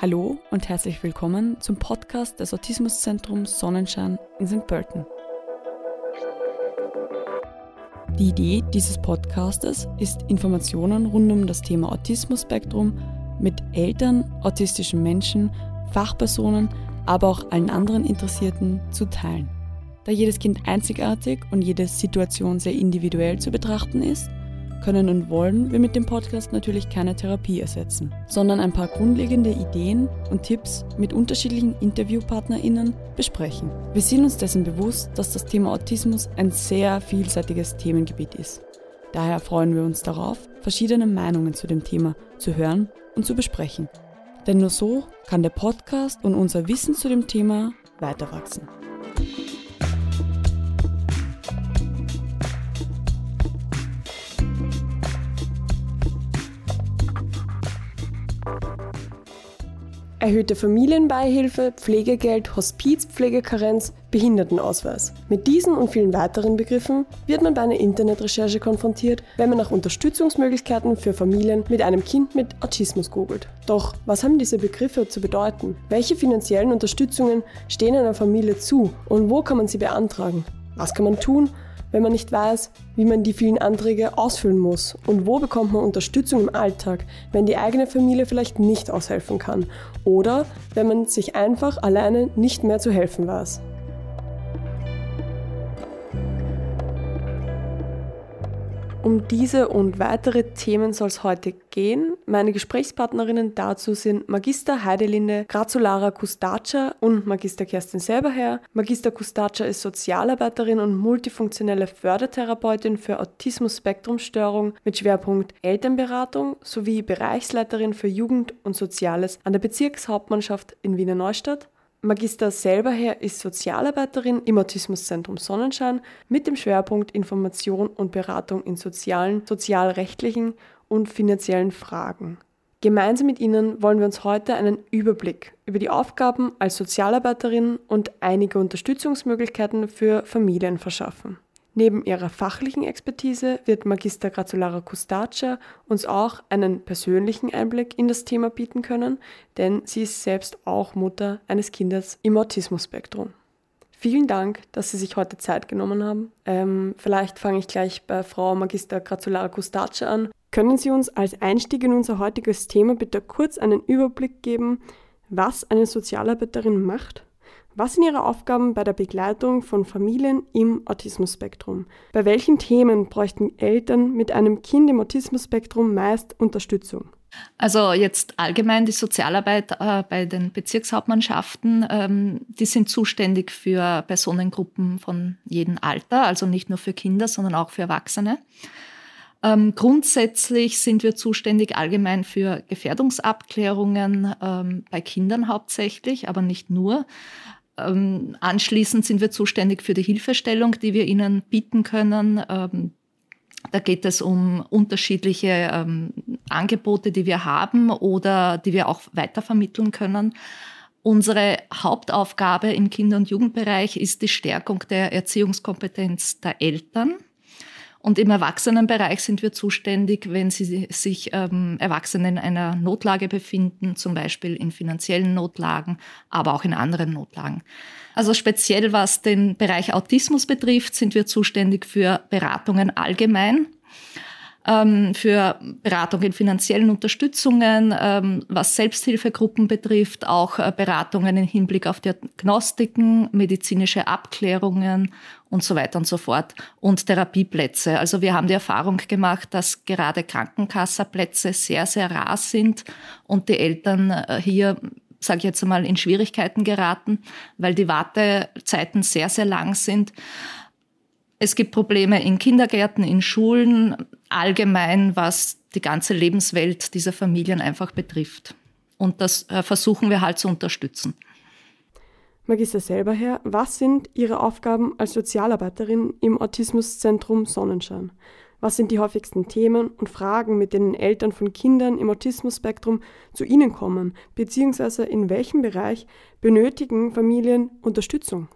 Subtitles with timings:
[0.00, 4.64] Hallo und herzlich willkommen zum Podcast des Autismuszentrums Sonnenschein in St.
[4.68, 5.04] Pölten.
[8.16, 12.96] Die Idee dieses Podcastes ist, Informationen rund um das Thema Autismus-Spektrum
[13.40, 15.50] mit Eltern, autistischen Menschen,
[15.90, 16.68] Fachpersonen,
[17.06, 19.48] aber auch allen anderen Interessierten zu teilen.
[20.04, 24.30] Da jedes Kind einzigartig und jede Situation sehr individuell zu betrachten ist,
[24.80, 29.50] können und wollen wir mit dem Podcast natürlich keine Therapie ersetzen, sondern ein paar grundlegende
[29.50, 33.70] Ideen und Tipps mit unterschiedlichen InterviewpartnerInnen besprechen.
[33.92, 38.62] Wir sind uns dessen bewusst, dass das Thema Autismus ein sehr vielseitiges Themengebiet ist.
[39.12, 43.88] Daher freuen wir uns darauf, verschiedene Meinungen zu dem Thema zu hören und zu besprechen.
[44.46, 48.32] Denn nur so kann der Podcast und unser Wissen zu dem Thema weiter
[60.20, 65.12] Erhöhte Familienbeihilfe, Pflegegeld, Hospizpflegekarenz, Behindertenausweis.
[65.28, 69.70] Mit diesen und vielen weiteren Begriffen wird man bei einer Internetrecherche konfrontiert, wenn man nach
[69.70, 73.46] Unterstützungsmöglichkeiten für Familien mit einem Kind mit Autismus googelt.
[73.66, 75.76] Doch was haben diese Begriffe zu bedeuten?
[75.88, 80.44] Welche finanziellen Unterstützungen stehen einer Familie zu und wo kann man sie beantragen?
[80.74, 81.48] Was kann man tun,
[81.92, 85.84] wenn man nicht weiß, wie man die vielen Anträge ausfüllen muss und wo bekommt man
[85.84, 89.66] Unterstützung im Alltag, wenn die eigene Familie vielleicht nicht aushelfen kann
[90.04, 93.60] oder wenn man sich einfach alleine nicht mehr zu helfen weiß.
[99.08, 102.12] Um diese und weitere Themen soll es heute gehen.
[102.26, 108.60] Meine Gesprächspartnerinnen dazu sind Magister Heidelinde Grazulara Kustaca und Magister Kerstin Selberherr.
[108.74, 118.08] Magister Kustaca ist Sozialarbeiterin und multifunktionelle Fördertherapeutin für Autismus-Spektrum-Störung mit Schwerpunkt Elternberatung sowie Bereichsleiterin für
[118.08, 121.70] Jugend und Soziales an der Bezirkshauptmannschaft in Wiener Neustadt.
[122.00, 128.76] Magister selber her ist Sozialarbeiterin im Autismuszentrum Sonnenschein mit dem Schwerpunkt Information und Beratung in
[128.76, 130.54] sozialen, sozialrechtlichen
[130.86, 132.38] und finanziellen Fragen.
[132.80, 138.12] Gemeinsam mit Ihnen wollen wir uns heute einen Überblick über die Aufgaben als Sozialarbeiterin und
[138.20, 141.38] einige Unterstützungsmöglichkeiten für Familien verschaffen.
[141.74, 148.24] Neben ihrer fachlichen Expertise wird Magister Grazulara Kustaca uns auch einen persönlichen Einblick in das
[148.24, 149.18] Thema bieten können,
[149.56, 153.32] denn sie ist selbst auch Mutter eines Kindes im Autismus-Spektrum.
[154.00, 156.30] Vielen Dank, dass Sie sich heute Zeit genommen haben.
[156.44, 160.28] Ähm, vielleicht fange ich gleich bei Frau Magister Grazulara Kustaca an.
[160.52, 164.80] Können Sie uns als Einstieg in unser heutiges Thema bitte kurz einen Überblick geben,
[165.30, 167.24] was eine Sozialarbeiterin macht?
[167.80, 171.86] Was sind Ihre Aufgaben bei der Begleitung von Familien im Autismus-Spektrum?
[172.12, 177.10] Bei welchen Themen bräuchten Eltern mit einem Kind im Autismus-Spektrum meist Unterstützung?
[177.56, 184.98] Also jetzt allgemein die Sozialarbeit äh, bei den Bezirkshauptmannschaften, ähm, die sind zuständig für Personengruppen
[184.98, 188.38] von jedem Alter, also nicht nur für Kinder, sondern auch für Erwachsene.
[189.40, 197.06] Ähm, grundsätzlich sind wir zuständig allgemein für Gefährdungsabklärungen ähm, bei Kindern hauptsächlich, aber nicht nur.
[197.78, 202.42] Ähm, anschließend sind wir zuständig für die Hilfestellung, die wir ihnen bieten können.
[202.48, 202.92] Ähm,
[203.72, 206.12] da geht es um unterschiedliche ähm,
[206.48, 210.34] Angebote, die wir haben oder die wir auch weitervermitteln können.
[211.02, 217.14] Unsere Hauptaufgabe im Kinder- und Jugendbereich ist die Stärkung der Erziehungskompetenz der Eltern.
[218.00, 223.96] Und im Erwachsenenbereich sind wir zuständig, wenn sie sich ähm, Erwachsene in einer Notlage befinden,
[223.96, 225.98] zum Beispiel in finanziellen Notlagen,
[226.30, 227.62] aber auch in anderen Notlagen.
[228.14, 233.66] Also speziell was den Bereich Autismus betrifft, sind wir zuständig für Beratungen allgemein
[234.68, 241.86] ähm, für Beratung in finanziellen Unterstützungen, ähm, was Selbsthilfegruppen betrifft, auch äh, Beratungen im Hinblick
[241.86, 245.12] auf Diagnostiken, medizinische Abklärungen
[245.50, 247.98] und so weiter und so fort und Therapieplätze.
[247.98, 252.84] Also wir haben die Erfahrung gemacht, dass gerade Krankenkasserplätze sehr, sehr rar sind
[253.24, 254.76] und die Eltern äh, hier
[255.20, 257.18] sage ich jetzt einmal, in Schwierigkeiten geraten,
[257.56, 260.12] weil die Wartezeiten sehr, sehr lang sind.
[261.38, 263.96] Es gibt Probleme in Kindergärten, in Schulen,
[264.28, 268.54] allgemein, was die ganze Lebenswelt dieser Familien einfach betrifft.
[268.96, 271.14] Und das äh, versuchen wir halt zu unterstützen.
[272.50, 278.10] Magister selber her, was sind Ihre Aufgaben als Sozialarbeiterin im Autismuszentrum Sonnenschein?
[278.60, 283.02] Was sind die häufigsten Themen und Fragen, mit denen Eltern von Kindern im Autismusspektrum
[283.34, 286.06] zu Ihnen kommen, beziehungsweise in welchem Bereich
[286.40, 288.48] benötigen Familien Unterstützung?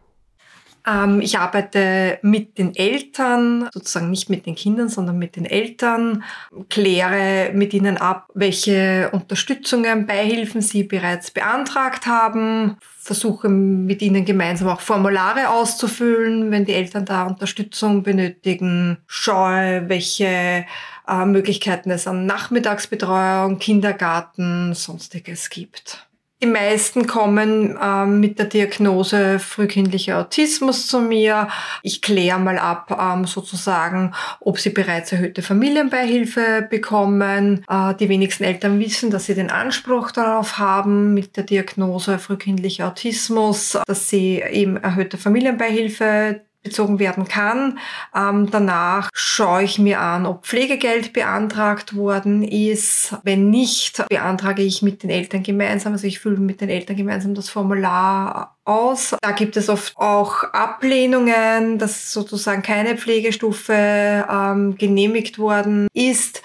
[0.87, 6.25] Ähm, ich arbeite mit den Eltern, sozusagen nicht mit den Kindern, sondern mit den Eltern,
[6.69, 14.69] kläre mit ihnen ab, welche Unterstützungen, Beihilfen sie bereits beantragt haben, versuche mit ihnen gemeinsam
[14.69, 20.65] auch Formulare auszufüllen, wenn die Eltern da Unterstützung benötigen, schaue, welche
[21.09, 26.07] äh, Möglichkeiten es an Nachmittagsbetreuung, Kindergarten, sonstiges gibt.
[26.43, 31.47] Die meisten kommen ähm, mit der Diagnose frühkindlicher Autismus zu mir.
[31.85, 37.65] Ich kläre mal ab, ähm, sozusagen, ob sie bereits erhöhte Familienbeihilfe bekommen.
[37.71, 42.89] Äh, die wenigsten Eltern wissen, dass sie den Anspruch darauf haben, mit der Diagnose frühkindlicher
[42.89, 47.79] Autismus, dass sie eben erhöhte Familienbeihilfe bezogen werden kann.
[48.15, 53.17] Ähm, danach schaue ich mir an, ob Pflegegeld beantragt worden ist.
[53.25, 57.35] Wenn nicht, beantrage ich mit den Eltern gemeinsam, also ich fülle mit den Eltern gemeinsam
[57.35, 59.17] das Formular aus.
[59.21, 66.43] Da gibt es oft auch Ablehnungen, dass sozusagen keine Pflegestufe ähm, genehmigt worden ist.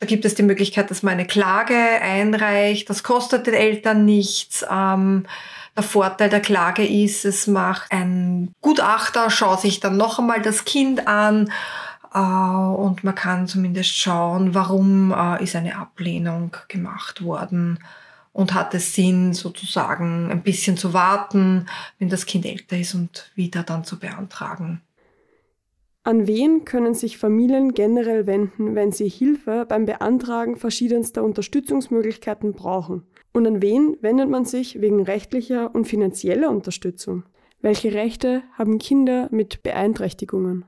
[0.00, 2.88] Da gibt es die Möglichkeit, dass man eine Klage einreicht.
[2.88, 4.64] Das kostet den Eltern nichts.
[4.70, 5.26] Ähm,
[5.78, 10.64] der Vorteil der Klage ist, es macht ein Gutachter, schaut sich dann noch einmal das
[10.64, 11.52] Kind an
[12.12, 17.78] äh, und man kann zumindest schauen, warum äh, ist eine Ablehnung gemacht worden
[18.32, 21.66] und hat es Sinn, sozusagen ein bisschen zu warten,
[22.00, 24.82] wenn das Kind älter ist und wieder dann zu beantragen.
[26.02, 33.04] An wen können sich Familien generell wenden, wenn sie Hilfe beim Beantragen verschiedenster Unterstützungsmöglichkeiten brauchen?
[33.38, 37.22] Und an wen wendet man sich wegen rechtlicher und finanzieller Unterstützung?
[37.60, 40.64] Welche Rechte haben Kinder mit Beeinträchtigungen?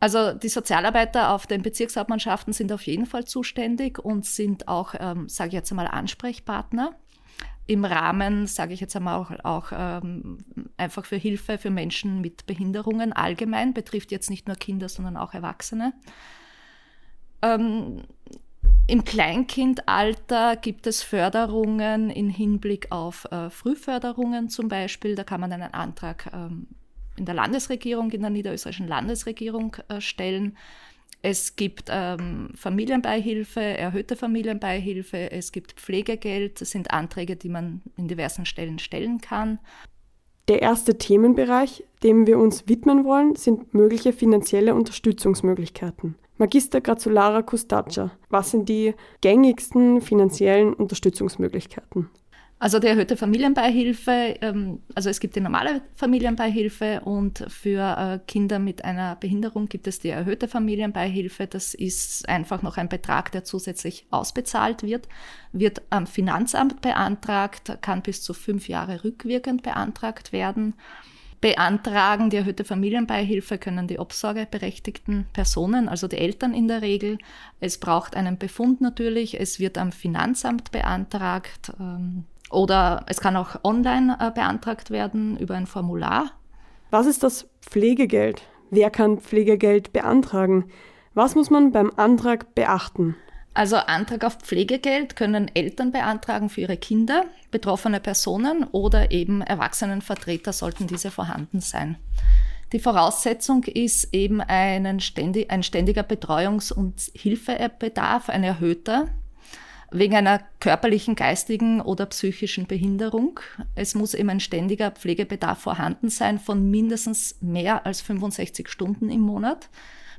[0.00, 5.28] Also die Sozialarbeiter auf den Bezirkshauptmannschaften sind auf jeden Fall zuständig und sind auch, ähm,
[5.28, 6.96] sage ich jetzt einmal, Ansprechpartner
[7.66, 10.38] im Rahmen, sage ich jetzt einmal auch, auch ähm,
[10.78, 15.34] einfach für Hilfe für Menschen mit Behinderungen allgemein, betrifft jetzt nicht nur Kinder, sondern auch
[15.34, 15.92] Erwachsene.
[17.42, 18.04] Ähm,
[18.86, 25.14] im Kleinkindalter gibt es Förderungen in Hinblick auf äh, Frühförderungen zum Beispiel.
[25.14, 26.66] Da kann man einen Antrag ähm,
[27.16, 30.56] in der Landesregierung, in der niederösterreichischen Landesregierung äh, stellen.
[31.22, 36.60] Es gibt ähm, Familienbeihilfe, erhöhte Familienbeihilfe, es gibt Pflegegeld.
[36.60, 39.60] Das sind Anträge, die man in diversen Stellen stellen kann.
[40.48, 46.16] Der erste Themenbereich, dem wir uns widmen wollen, sind mögliche finanzielle Unterstützungsmöglichkeiten.
[46.42, 52.10] Magister Grazulara Custaccia, was sind die gängigsten finanziellen Unterstützungsmöglichkeiten?
[52.58, 58.58] Also die erhöhte Familienbeihilfe, ähm, also es gibt die normale Familienbeihilfe und für äh, Kinder
[58.58, 61.46] mit einer Behinderung gibt es die erhöhte Familienbeihilfe.
[61.46, 65.06] Das ist einfach noch ein Betrag, der zusätzlich ausbezahlt wird,
[65.52, 70.74] wird am Finanzamt beantragt, kann bis zu fünf Jahre rückwirkend beantragt werden
[71.42, 72.30] beantragen.
[72.30, 77.18] Die erhöhte Familienbeihilfe können die obsorgeberechtigten Personen, also die Eltern in der Regel.
[77.60, 79.38] Es braucht einen Befund natürlich.
[79.38, 85.54] Es wird am Finanzamt beantragt ähm, oder es kann auch online äh, beantragt werden über
[85.54, 86.30] ein Formular.
[86.90, 88.42] Was ist das Pflegegeld?
[88.70, 90.70] Wer kann Pflegegeld beantragen?
[91.12, 93.16] Was muss man beim Antrag beachten?
[93.54, 100.52] Also Antrag auf Pflegegeld können Eltern beantragen für ihre Kinder, betroffene Personen oder eben Erwachsenenvertreter
[100.52, 101.96] sollten diese vorhanden sein.
[102.72, 109.08] Die Voraussetzung ist eben einen ständig, ein ständiger Betreuungs- und Hilfebedarf, ein erhöhter,
[109.90, 113.40] wegen einer körperlichen, geistigen oder psychischen Behinderung.
[113.74, 119.20] Es muss eben ein ständiger Pflegebedarf vorhanden sein von mindestens mehr als 65 Stunden im
[119.20, 119.68] Monat.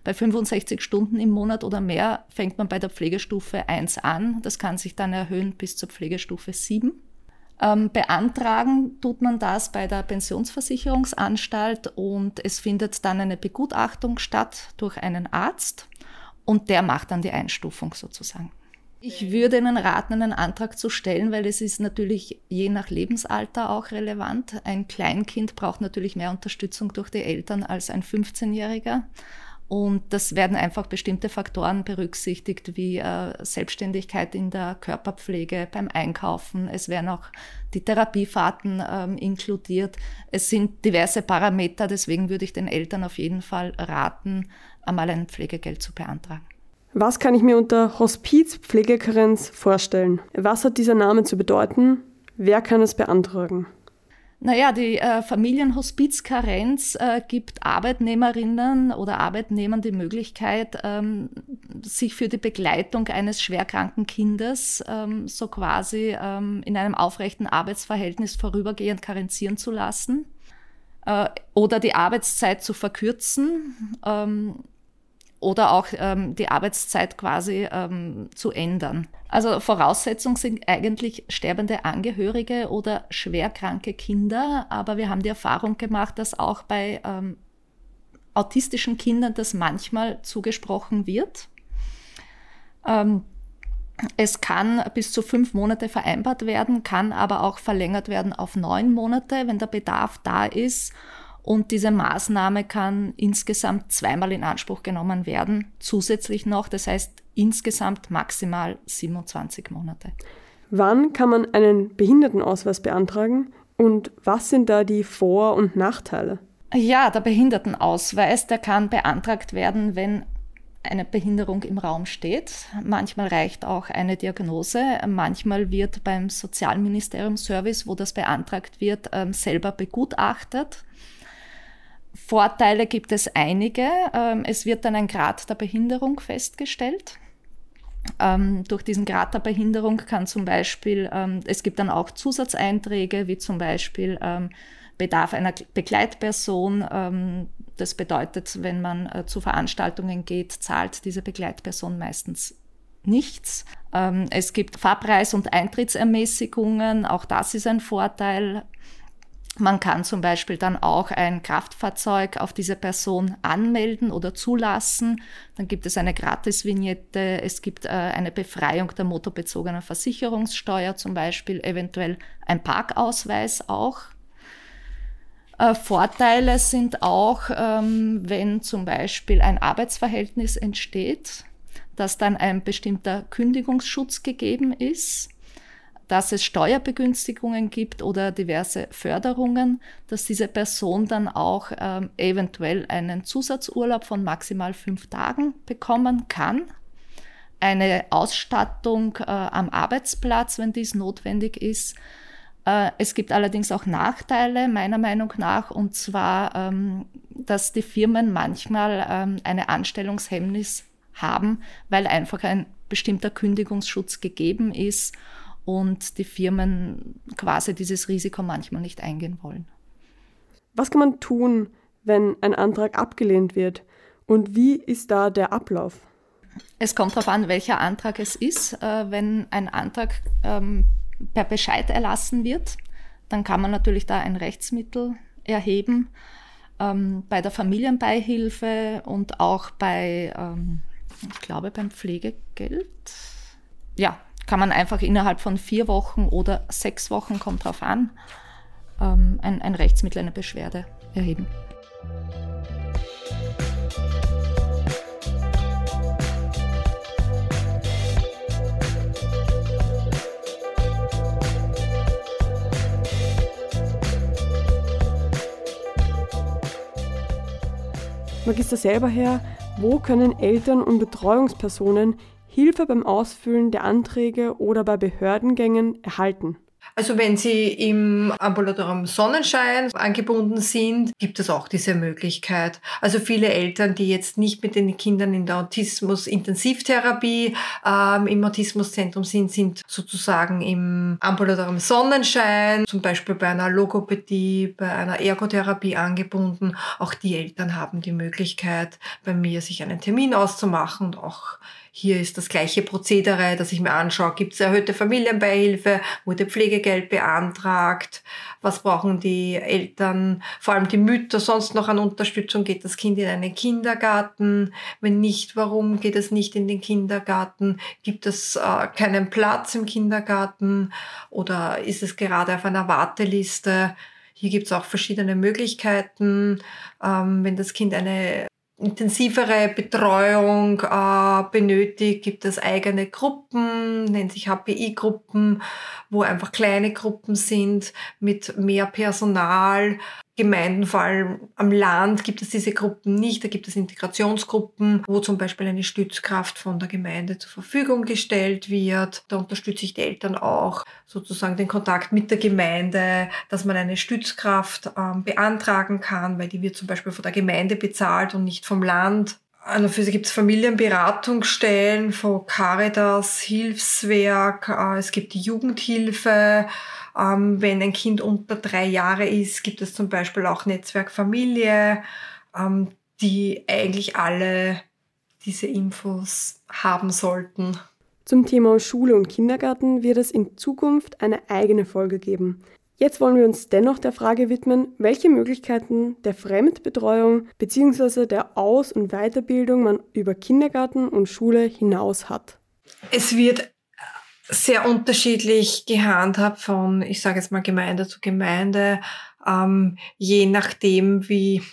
[0.04, 4.42] Bei 65 Stunden im Monat oder mehr fängt man bei der Pflegestufe 1 an.
[4.42, 6.92] Das kann sich dann erhöhen bis zur Pflegestufe 7.
[7.62, 14.74] Ähm, beantragen tut man das bei der Pensionsversicherungsanstalt und es findet dann eine Begutachtung statt
[14.76, 15.88] durch einen Arzt
[16.44, 18.52] und der macht dann die Einstufung sozusagen.
[19.00, 23.70] Ich würde Ihnen raten, einen Antrag zu stellen, weil es ist natürlich je nach Lebensalter
[23.70, 24.62] auch relevant.
[24.64, 29.04] Ein Kleinkind braucht natürlich mehr Unterstützung durch die Eltern als ein 15-Jähriger.
[29.68, 36.68] Und das werden einfach bestimmte Faktoren berücksichtigt, wie äh, Selbstständigkeit in der Körperpflege, beim Einkaufen.
[36.68, 37.24] Es werden auch
[37.74, 39.98] die Therapiefahrten ähm, inkludiert.
[40.32, 44.50] Es sind diverse Parameter, deswegen würde ich den Eltern auf jeden Fall raten,
[44.84, 46.46] einmal ein Pflegegeld zu beantragen.
[46.94, 50.22] Was kann ich mir unter Hospizpflegekarenz vorstellen?
[50.34, 52.04] Was hat dieser Name zu bedeuten?
[52.38, 53.66] Wer kann es beantragen?
[54.46, 61.30] Naja, die äh, Familienhospizkarenz äh, gibt Arbeitnehmerinnen oder Arbeitnehmern die Möglichkeit, ähm,
[61.82, 68.36] sich für die Begleitung eines schwerkranken Kindes ähm, so quasi ähm, in einem aufrechten Arbeitsverhältnis
[68.36, 70.26] vorübergehend karenzieren zu lassen.
[71.06, 74.56] äh, oder die Arbeitszeit zu verkürzen ähm,
[75.44, 79.08] oder auch ähm, die Arbeitszeit quasi ähm, zu ändern.
[79.28, 86.18] Also Voraussetzung sind eigentlich sterbende Angehörige oder schwerkranke Kinder, aber wir haben die Erfahrung gemacht,
[86.18, 87.38] dass auch bei ähm,
[88.34, 91.50] autistischen Kindern das manchmal zugesprochen wird.
[92.88, 93.24] Ähm,
[94.18, 98.94] es kann bis zu fünf Monate vereinbart werden, kann aber auch verlängert werden auf neun
[98.94, 100.94] Monate, wenn der Bedarf da ist.
[101.44, 106.70] Und diese Maßnahme kann insgesamt zweimal in Anspruch genommen werden, zusätzlich noch.
[106.70, 110.14] Das heißt insgesamt maximal 27 Monate.
[110.70, 116.40] Wann kann man einen Behindertenausweis beantragen und was sind da die Vor- und Nachteile?
[116.74, 120.26] Ja, der Behindertenausweis, der kann beantragt werden, wenn
[120.82, 122.66] eine Behinderung im Raum steht.
[122.84, 124.84] Manchmal reicht auch eine Diagnose.
[125.08, 130.84] Manchmal wird beim Sozialministerium Service, wo das beantragt wird, ähm, selber begutachtet.
[132.14, 133.90] Vorteile gibt es einige.
[134.14, 137.18] Ähm, es wird dann ein Grad der Behinderung festgestellt.
[138.20, 143.28] Ähm, durch diesen Grad der Behinderung kann zum Beispiel, ähm, es gibt dann auch Zusatzeinträge,
[143.28, 144.20] wie zum Beispiel
[144.98, 147.50] Bedarf einer Begleitperson.
[147.78, 152.56] Das bedeutet, wenn man äh, zu Veranstaltungen geht, zahlt diese Begleitperson meistens
[153.06, 153.66] nichts.
[154.30, 158.64] Es gibt Fahrpreis- und Eintrittsermäßigungen, auch das ist ein Vorteil.
[159.60, 165.22] Man kann zum Beispiel dann auch ein Kraftfahrzeug auf diese Person anmelden oder zulassen.
[165.58, 167.40] Dann gibt es eine Gratis-Vignette.
[167.44, 172.18] Es gibt äh, eine Befreiung der motorbezogenen Versicherungssteuer zum Beispiel, eventuell
[172.48, 174.00] ein Parkausweis auch.
[175.60, 181.46] Äh, Vorteile sind auch, ähm, wenn zum Beispiel ein Arbeitsverhältnis entsteht,
[181.96, 185.33] dass dann ein bestimmter Kündigungsschutz gegeben ist
[186.14, 193.24] dass es Steuerbegünstigungen gibt oder diverse Förderungen, dass diese Person dann auch ähm, eventuell einen
[193.24, 196.66] Zusatzurlaub von maximal fünf Tagen bekommen kann.
[197.60, 201.96] Eine Ausstattung äh, am Arbeitsplatz, wenn dies notwendig ist.
[202.66, 208.32] Äh, es gibt allerdings auch Nachteile, meiner Meinung nach, und zwar, ähm, dass die Firmen
[208.32, 210.84] manchmal ähm, eine Anstellungshemmnis
[211.16, 215.18] haben, weil einfach ein bestimmter Kündigungsschutz gegeben ist
[215.66, 219.68] und die Firmen quasi dieses Risiko manchmal nicht eingehen wollen.
[220.74, 221.70] Was kann man tun,
[222.04, 223.84] wenn ein Antrag abgelehnt wird
[224.26, 226.00] und wie ist da der Ablauf?
[226.80, 228.74] Es kommt darauf an, welcher Antrag es ist.
[228.82, 230.86] Äh, wenn ein Antrag ähm,
[231.34, 232.78] per Bescheid erlassen wird,
[233.30, 236.10] dann kann man natürlich da ein Rechtsmittel erheben.
[236.80, 240.82] Ähm, bei der Familienbeihilfe und auch bei, ähm,
[241.22, 242.88] ich glaube, beim Pflegegeld.
[243.96, 248.12] Ja, kann man einfach innerhalb von vier Wochen oder sechs Wochen, kommt drauf an,
[249.02, 250.86] ähm, ein, ein Rechtsmittel, eine Beschwerde
[251.16, 251.48] erheben.
[268.46, 269.40] Magister selber her,
[269.78, 272.20] wo können Eltern und Betreuungspersonen
[272.54, 276.58] Hilfe beim Ausfüllen der Anträge oder bei Behördengängen erhalten.
[276.96, 282.80] Also wenn Sie im Ambulatorium Sonnenschein angebunden sind, gibt es auch diese Möglichkeit.
[283.02, 289.24] Also viele Eltern, die jetzt nicht mit den Kindern in der Autismus-Intensivtherapie ähm, im Autismuszentrum
[289.24, 296.78] sind, sind sozusagen im Ambulatorium Sonnenschein, zum Beispiel bei einer Logopädie, bei einer Ergotherapie angebunden.
[297.00, 301.58] Auch die Eltern haben die Möglichkeit, bei mir sich einen Termin auszumachen und auch
[301.96, 307.08] hier ist das gleiche Prozedere, dass ich mir anschaue, gibt es erhöhte Familienbeihilfe, wurde Pflegegeld
[307.10, 308.24] beantragt,
[308.62, 313.20] was brauchen die Eltern, vor allem die Mütter sonst noch an Unterstützung, geht das Kind
[313.20, 318.88] in einen Kindergarten, wenn nicht, warum geht es nicht in den Kindergarten, gibt es äh,
[318.88, 320.92] keinen Platz im Kindergarten?
[321.30, 323.96] Oder ist es gerade auf einer Warteliste.
[324.34, 326.60] Hier gibt es auch verschiedene Möglichkeiten,
[327.04, 334.48] ähm, wenn das Kind eine intensivere Betreuung äh, benötigt, gibt es eigene Gruppen, nennt sich
[334.48, 335.62] HPI-Gruppen,
[336.10, 340.00] wo einfach kleine Gruppen sind mit mehr Personal.
[340.36, 343.44] Gemeinden, vor allem am Land, gibt es diese Gruppen nicht.
[343.44, 348.70] Da gibt es Integrationsgruppen, wo zum Beispiel eine Stützkraft von der Gemeinde zur Verfügung gestellt
[348.70, 349.24] wird.
[349.28, 353.96] Da unterstütze ich die Eltern auch, sozusagen den Kontakt mit der Gemeinde, dass man eine
[353.96, 358.66] Stützkraft ähm, beantragen kann, weil die wird zum Beispiel von der Gemeinde bezahlt und nicht
[358.66, 359.38] vom Land.
[359.66, 366.68] An und für sich gibt es Familienberatungsstellen von Caritas, Hilfswerk, äh, es gibt die Jugendhilfe.
[367.18, 372.04] Ähm, wenn ein Kind unter drei Jahre ist, gibt es zum Beispiel auch Netzwerk Familie,
[372.58, 372.90] ähm,
[373.22, 374.82] die eigentlich alle
[375.46, 377.78] diese Infos haben sollten.
[378.26, 382.64] Zum Thema Schule und Kindergarten wird es in Zukunft eine eigene Folge geben.
[382.96, 388.28] Jetzt wollen wir uns dennoch der Frage widmen, welche Möglichkeiten der Fremdbetreuung bzw.
[388.28, 392.60] der Aus- und Weiterbildung man über Kindergarten und Schule hinaus hat.
[393.12, 393.74] Es wird
[394.48, 399.00] sehr unterschiedlich gehandhabt von, ich sage jetzt mal, Gemeinde zu Gemeinde,
[399.46, 401.64] ähm, je nachdem, wie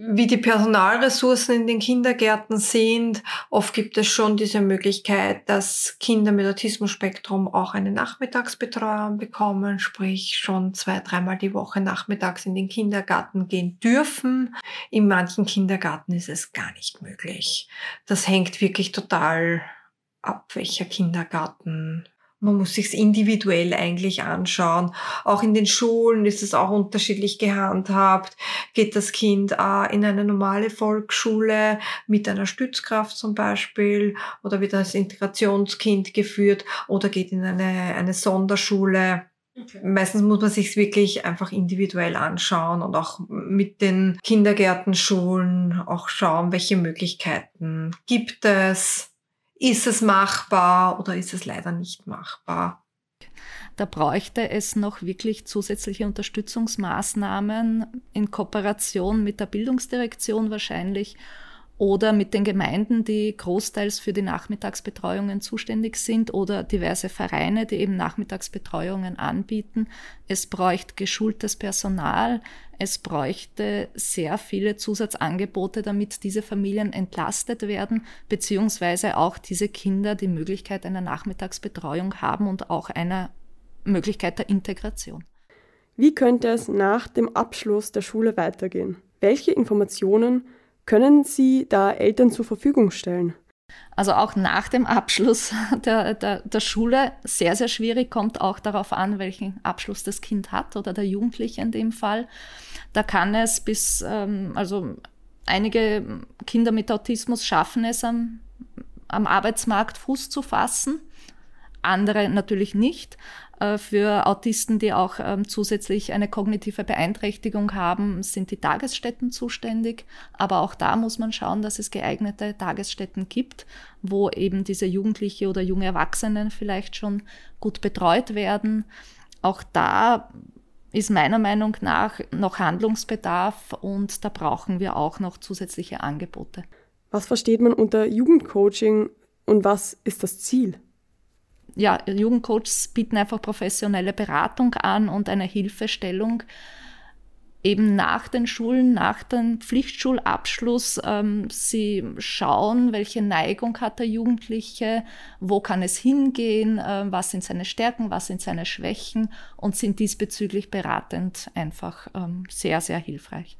[0.00, 3.24] wie die Personalressourcen in den Kindergärten sind.
[3.50, 10.38] Oft gibt es schon diese Möglichkeit, dass Kinder mit Autismus-Spektrum auch eine Nachmittagsbetreuung bekommen, sprich
[10.38, 14.54] schon zwei, dreimal die Woche nachmittags in den Kindergarten gehen dürfen.
[14.90, 17.68] In manchen Kindergarten ist es gar nicht möglich.
[18.06, 19.62] Das hängt wirklich total
[20.22, 22.08] ab, welcher Kindergarten
[22.40, 24.92] man muss sich's individuell eigentlich anschauen.
[25.24, 28.36] Auch in den Schulen ist es auch unterschiedlich gehandhabt.
[28.74, 34.74] Geht das Kind äh, in eine normale Volksschule mit einer Stützkraft zum Beispiel oder wird
[34.74, 39.24] als Integrationskind geführt oder geht in eine, eine Sonderschule?
[39.60, 39.80] Okay.
[39.82, 46.52] Meistens muss man sich wirklich einfach individuell anschauen und auch mit den Kindergärtenschulen auch schauen,
[46.52, 49.10] welche Möglichkeiten gibt es
[49.58, 52.84] ist es machbar oder ist es leider nicht machbar?
[53.76, 61.16] Da bräuchte es noch wirklich zusätzliche Unterstützungsmaßnahmen in Kooperation mit der Bildungsdirektion wahrscheinlich
[61.78, 67.76] oder mit den Gemeinden, die großteils für die Nachmittagsbetreuungen zuständig sind oder diverse Vereine, die
[67.76, 69.86] eben Nachmittagsbetreuungen anbieten.
[70.26, 72.40] Es bräuchte geschultes Personal.
[72.80, 80.28] Es bräuchte sehr viele Zusatzangebote, damit diese Familien entlastet werden, beziehungsweise auch diese Kinder die
[80.28, 83.30] Möglichkeit einer Nachmittagsbetreuung haben und auch einer
[83.84, 85.24] Möglichkeit der Integration.
[85.96, 88.96] Wie könnte es nach dem Abschluss der Schule weitergehen?
[89.20, 90.44] Welche Informationen
[90.88, 93.34] können Sie da Eltern zur Verfügung stellen?
[93.94, 95.52] Also auch nach dem Abschluss
[95.84, 100.50] der, der, der, Schule sehr, sehr schwierig, kommt auch darauf an, welchen Abschluss das Kind
[100.50, 102.26] hat oder der Jugendliche in dem Fall.
[102.94, 104.96] Da kann es bis, ähm, also
[105.44, 108.40] einige Kinder mit Autismus schaffen es am,
[109.08, 111.00] am Arbeitsmarkt Fuß zu fassen,
[111.82, 113.18] andere natürlich nicht.
[113.60, 120.04] Äh, für Autisten, die auch ähm, zusätzlich eine kognitive Beeinträchtigung haben, sind die Tagesstätten zuständig.
[120.32, 123.66] Aber auch da muss man schauen, dass es geeignete Tagesstätten gibt,
[124.02, 127.22] wo eben diese Jugendliche oder junge Erwachsenen vielleicht schon
[127.60, 128.84] gut betreut werden.
[129.42, 130.30] Auch da
[130.92, 136.64] ist meiner Meinung nach noch Handlungsbedarf und da brauchen wir auch noch zusätzliche Angebote.
[137.10, 139.10] Was versteht man unter Jugendcoaching
[139.46, 140.78] und was ist das Ziel?
[141.76, 146.42] Ja, Jugendcoaches bieten einfach professionelle Beratung an und eine Hilfestellung
[147.64, 151.00] eben nach den Schulen, nach dem Pflichtschulabschluss.
[151.04, 155.04] Ähm, sie schauen, welche Neigung hat der Jugendliche,
[155.40, 159.98] wo kann es hingehen, äh, was sind seine Stärken, was sind seine Schwächen und sind
[159.98, 163.56] diesbezüglich beratend einfach ähm, sehr, sehr hilfreich.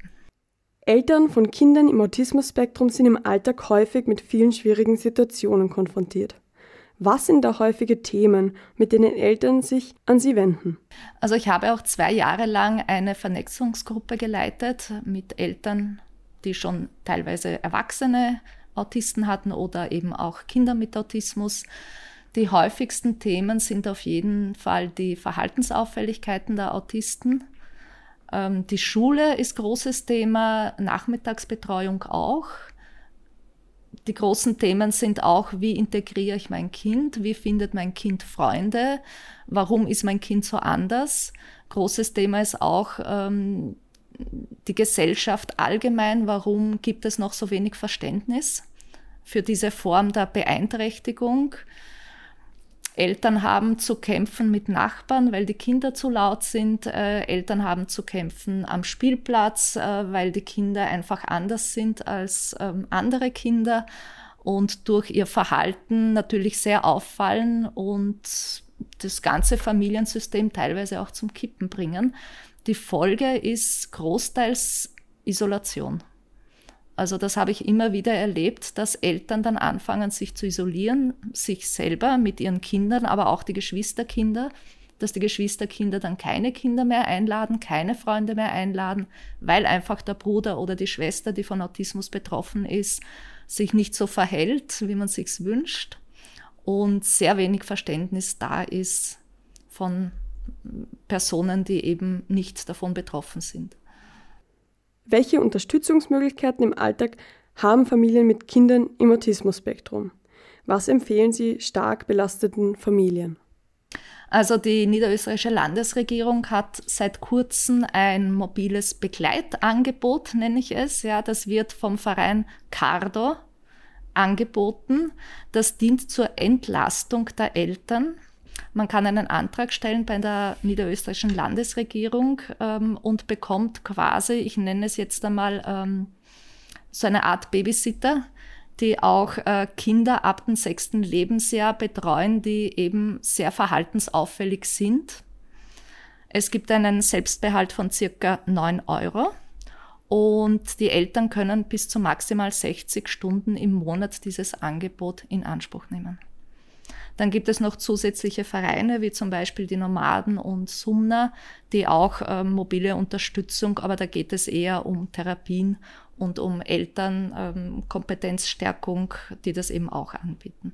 [0.85, 6.35] Eltern von Kindern im Autismus-Spektrum sind im Alltag häufig mit vielen schwierigen Situationen konfrontiert.
[7.01, 10.77] Was sind da häufige Themen, mit denen Eltern sich an Sie wenden?
[11.21, 16.01] Also ich habe auch zwei Jahre lang eine Vernetzungsgruppe geleitet mit Eltern,
[16.43, 18.41] die schon teilweise erwachsene
[18.75, 21.63] Autisten hatten oder eben auch Kinder mit Autismus.
[22.35, 27.45] Die häufigsten Themen sind auf jeden Fall die Verhaltensauffälligkeiten der Autisten.
[28.33, 32.47] Ähm, die Schule ist großes Thema, Nachmittagsbetreuung auch.
[34.09, 39.01] Die großen Themen sind auch, wie integriere ich mein Kind, wie findet mein Kind Freunde,
[39.45, 41.31] warum ist mein Kind so anders.
[41.69, 43.75] Großes Thema ist auch ähm,
[44.67, 48.63] die Gesellschaft allgemein, warum gibt es noch so wenig Verständnis
[49.23, 51.53] für diese Form der Beeinträchtigung.
[52.99, 56.85] Eltern haben zu kämpfen mit Nachbarn, weil die Kinder zu laut sind.
[56.85, 62.55] Äh, Eltern haben zu kämpfen am Spielplatz, äh, weil die Kinder einfach anders sind als
[62.59, 63.85] ähm, andere Kinder
[64.43, 68.63] und durch ihr Verhalten natürlich sehr auffallen und
[68.99, 72.15] das ganze Familiensystem teilweise auch zum Kippen bringen.
[72.67, 76.03] Die Folge ist großteils Isolation.
[76.99, 81.69] Also das habe ich immer wieder erlebt, dass Eltern dann anfangen, sich zu isolieren, sich
[81.69, 84.49] selber mit ihren Kindern, aber auch die Geschwisterkinder,
[84.99, 89.07] dass die Geschwisterkinder dann keine Kinder mehr einladen, keine Freunde mehr einladen,
[89.39, 93.01] weil einfach der Bruder oder die Schwester, die von Autismus betroffen ist,
[93.47, 95.99] sich nicht so verhält, wie man sich's wünscht
[96.65, 99.19] und sehr wenig Verständnis da ist
[99.69, 100.11] von
[101.07, 103.77] Personen, die eben nicht davon betroffen sind.
[105.11, 107.17] Welche Unterstützungsmöglichkeiten im Alltag
[107.55, 110.11] haben Familien mit Kindern im Autismus-Spektrum?
[110.67, 113.37] Was empfehlen Sie stark belasteten Familien?
[114.29, 121.01] Also die niederösterreichische Landesregierung hat seit kurzem ein mobiles Begleitangebot, nenne ich es.
[121.01, 123.35] Ja, das wird vom Verein Cardo
[124.13, 125.11] angeboten.
[125.51, 128.13] Das dient zur Entlastung der Eltern.
[128.73, 134.85] Man kann einen Antrag stellen bei der niederösterreichischen Landesregierung ähm, und bekommt quasi, ich nenne
[134.85, 136.07] es jetzt einmal, ähm,
[136.91, 138.25] so eine Art Babysitter,
[138.79, 145.23] die auch äh, Kinder ab dem sechsten Lebensjahr betreuen, die eben sehr verhaltensauffällig sind.
[146.29, 149.31] Es gibt einen Selbstbehalt von circa 9 Euro
[150.07, 155.89] und die Eltern können bis zu maximal 60 Stunden im Monat dieses Angebot in Anspruch
[155.89, 156.19] nehmen.
[157.19, 161.33] Dann gibt es noch zusätzliche Vereine, wie zum Beispiel die Nomaden und Sumner,
[161.73, 165.75] die auch äh, mobile Unterstützung, aber da geht es eher um Therapien
[166.17, 170.71] und um Elternkompetenzstärkung, ähm, die das eben auch anbieten.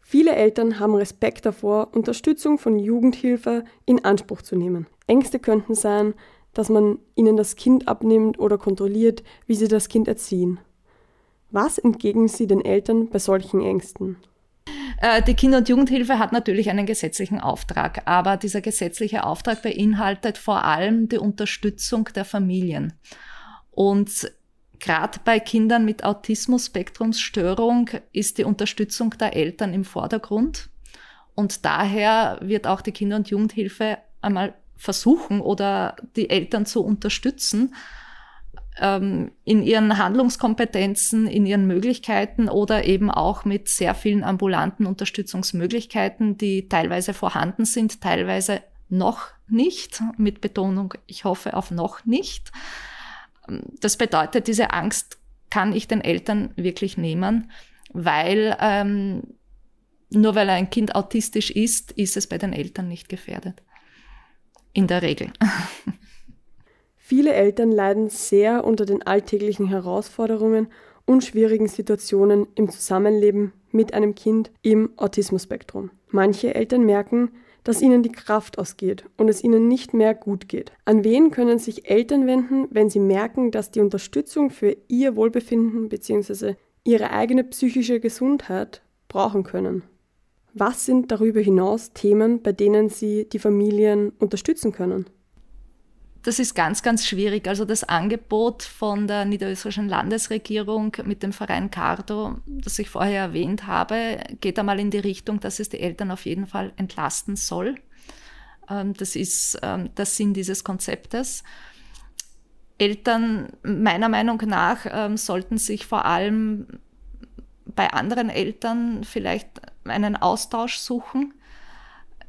[0.00, 4.86] Viele Eltern haben Respekt davor, Unterstützung von Jugendhilfe in Anspruch zu nehmen.
[5.06, 6.14] Ängste könnten sein,
[6.54, 10.58] dass man ihnen das Kind abnimmt oder kontrolliert, wie sie das Kind erziehen.
[11.50, 14.16] Was entgegnen Sie den Eltern bei solchen Ängsten?
[15.00, 20.38] Äh, die Kinder- und Jugendhilfe hat natürlich einen gesetzlichen Auftrag, aber dieser gesetzliche Auftrag beinhaltet
[20.38, 22.94] vor allem die Unterstützung der Familien.
[23.70, 24.32] Und
[24.80, 30.68] gerade bei Kindern mit Autismus-Spektrumsstörung ist die Unterstützung der Eltern im Vordergrund.
[31.34, 37.74] Und daher wird auch die Kinder- und Jugendhilfe einmal versuchen oder die Eltern zu unterstützen
[38.80, 46.38] ähm, in ihren Handlungskompetenzen, in ihren Möglichkeiten oder eben auch mit sehr vielen ambulanten Unterstützungsmöglichkeiten,
[46.38, 52.52] die teilweise vorhanden sind, teilweise noch nicht, mit Betonung, ich hoffe auf noch nicht.
[53.80, 55.18] Das bedeutet, diese Angst
[55.50, 57.50] kann ich den Eltern wirklich nehmen,
[57.92, 59.22] weil ähm,
[60.10, 63.62] nur weil ein Kind autistisch ist, ist es bei den Eltern nicht gefährdet.
[64.72, 65.32] In der Regel.
[67.08, 70.68] Viele Eltern leiden sehr unter den alltäglichen Herausforderungen
[71.06, 75.90] und schwierigen Situationen im Zusammenleben mit einem Kind im Autismus-Spektrum.
[76.10, 77.30] Manche Eltern merken,
[77.64, 80.72] dass ihnen die Kraft ausgeht und es ihnen nicht mehr gut geht.
[80.84, 85.88] An wen können sich Eltern wenden, wenn sie merken, dass die Unterstützung für ihr Wohlbefinden
[85.88, 86.56] bzw.
[86.84, 89.82] ihre eigene psychische Gesundheit brauchen können?
[90.52, 95.06] Was sind darüber hinaus Themen, bei denen sie die Familien unterstützen können?
[96.28, 97.48] Das ist ganz, ganz schwierig.
[97.48, 103.66] Also das Angebot von der niederösterreichischen Landesregierung mit dem Verein Cardo, das ich vorher erwähnt
[103.66, 107.76] habe, geht einmal in die Richtung, dass es die Eltern auf jeden Fall entlasten soll.
[108.68, 111.44] Ähm, das ist ähm, der Sinn dieses Konzeptes.
[112.76, 116.66] Eltern meiner Meinung nach ähm, sollten sich vor allem
[117.64, 119.48] bei anderen Eltern vielleicht
[119.86, 121.32] einen Austausch suchen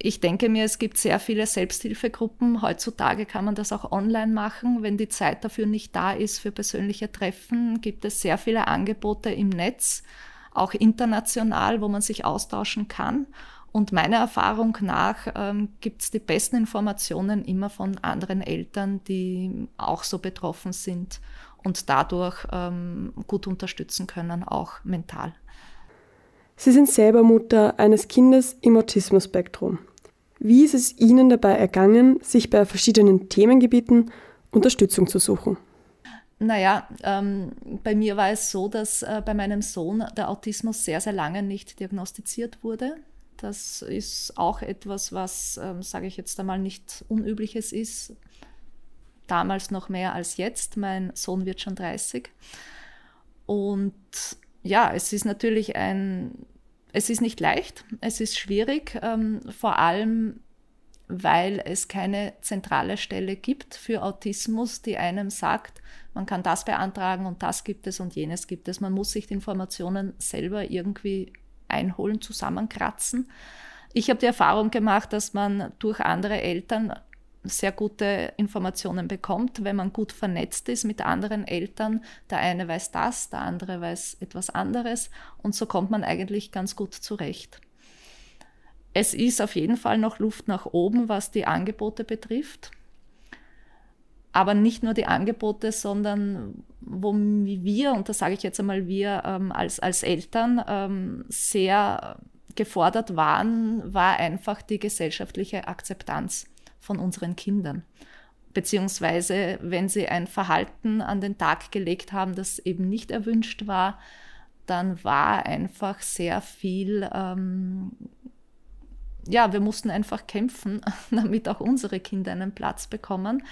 [0.01, 2.61] ich denke mir, es gibt sehr viele Selbsthilfegruppen.
[2.61, 4.81] Heutzutage kann man das auch online machen.
[4.81, 9.29] Wenn die Zeit dafür nicht da ist für persönliche Treffen, gibt es sehr viele Angebote
[9.29, 10.03] im Netz,
[10.53, 13.27] auch international, wo man sich austauschen kann.
[13.71, 19.67] Und meiner Erfahrung nach ähm, gibt es die besten Informationen immer von anderen Eltern, die
[19.77, 21.19] auch so betroffen sind
[21.63, 25.33] und dadurch ähm, gut unterstützen können, auch mental.
[26.55, 29.79] Sie sind selber Mutter eines Kindes im Autismus-Spektrum.
[30.39, 34.11] Wie ist es Ihnen dabei ergangen, sich bei verschiedenen Themengebieten
[34.51, 35.57] Unterstützung zu suchen?
[36.39, 37.51] Naja, ähm,
[37.83, 41.43] bei mir war es so, dass äh, bei meinem Sohn der Autismus sehr, sehr lange
[41.43, 42.95] nicht diagnostiziert wurde.
[43.35, 48.13] Das ist auch etwas, was, ähm, sage ich jetzt einmal, nicht Unübliches ist.
[49.27, 50.77] Damals noch mehr als jetzt.
[50.77, 52.29] Mein Sohn wird schon 30.
[53.45, 53.93] Und
[54.63, 56.31] ja, es ist natürlich ein
[56.91, 60.41] es ist nicht leicht, es ist schwierig, ähm, vor allem
[61.09, 65.81] weil es keine zentrale Stelle gibt für Autismus, die einem sagt,
[66.13, 68.79] man kann das beantragen und das gibt es und jenes gibt es.
[68.79, 71.33] Man muss sich die Informationen selber irgendwie
[71.67, 73.29] einholen, zusammenkratzen.
[73.93, 76.93] Ich habe die Erfahrung gemacht, dass man durch andere Eltern
[77.43, 82.03] sehr gute Informationen bekommt, wenn man gut vernetzt ist mit anderen Eltern.
[82.29, 85.09] Der eine weiß das, der andere weiß etwas anderes
[85.41, 87.61] und so kommt man eigentlich ganz gut zurecht.
[88.93, 92.71] Es ist auf jeden Fall noch Luft nach oben, was die Angebote betrifft.
[94.31, 99.23] Aber nicht nur die Angebote, sondern wo wir, und das sage ich jetzt einmal wir
[99.25, 102.17] ähm, als, als Eltern, ähm, sehr
[102.55, 106.45] gefordert waren, war einfach die gesellschaftliche Akzeptanz
[106.79, 107.83] von unseren Kindern.
[108.53, 113.99] Beziehungsweise, wenn sie ein Verhalten an den Tag gelegt haben, das eben nicht erwünscht war,
[114.65, 117.91] dann war einfach sehr viel, ähm,
[119.27, 123.43] ja, wir mussten einfach kämpfen, damit auch unsere Kinder einen Platz bekommen.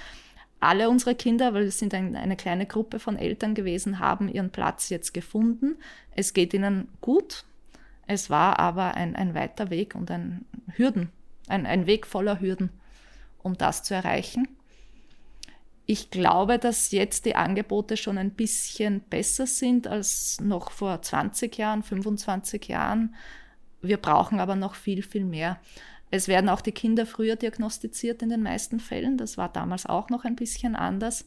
[0.60, 4.50] Alle unsere Kinder, weil wir sind ein, eine kleine Gruppe von Eltern gewesen, haben ihren
[4.50, 5.78] Platz jetzt gefunden.
[6.16, 7.46] Es geht ihnen gut.
[8.08, 11.12] Es war aber ein, ein weiter Weg und ein Hürden,
[11.48, 12.72] ein, ein Weg voller Hürden,
[13.48, 14.48] um das zu erreichen.
[15.86, 21.58] Ich glaube, dass jetzt die Angebote schon ein bisschen besser sind als noch vor 20
[21.58, 23.16] Jahren, 25 Jahren.
[23.82, 25.60] Wir brauchen aber noch viel, viel mehr.
[26.12, 29.18] Es werden auch die Kinder früher diagnostiziert in den meisten Fällen.
[29.18, 31.26] Das war damals auch noch ein bisschen anders.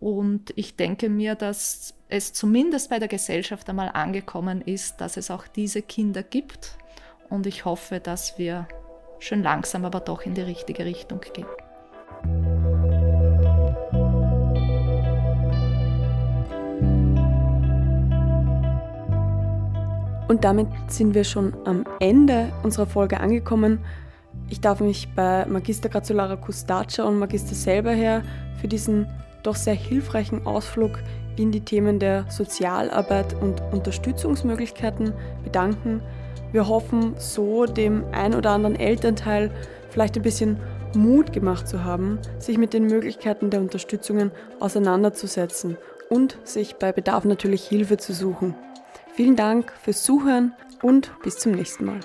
[0.00, 5.30] Und ich denke mir, dass es zumindest bei der Gesellschaft einmal angekommen ist, dass es
[5.30, 6.76] auch diese Kinder gibt.
[7.30, 8.68] Und ich hoffe, dass wir
[9.24, 11.46] schön langsam aber doch in die richtige Richtung gehen.
[20.28, 23.78] Und damit sind wir schon am Ende unserer Folge angekommen.
[24.48, 28.22] Ich darf mich bei Magister Graziolara Custacia und Magister Selberherr
[28.60, 29.06] für diesen
[29.42, 30.98] doch sehr hilfreichen Ausflug
[31.36, 36.00] in die Themen der Sozialarbeit und Unterstützungsmöglichkeiten bedanken.
[36.54, 39.50] Wir hoffen, so dem ein oder anderen Elternteil
[39.90, 40.56] vielleicht ein bisschen
[40.94, 45.76] Mut gemacht zu haben, sich mit den Möglichkeiten der Unterstützungen auseinanderzusetzen
[46.10, 48.54] und sich bei Bedarf natürlich Hilfe zu suchen.
[49.14, 51.98] Vielen Dank fürs Zuhören und bis zum nächsten Mal.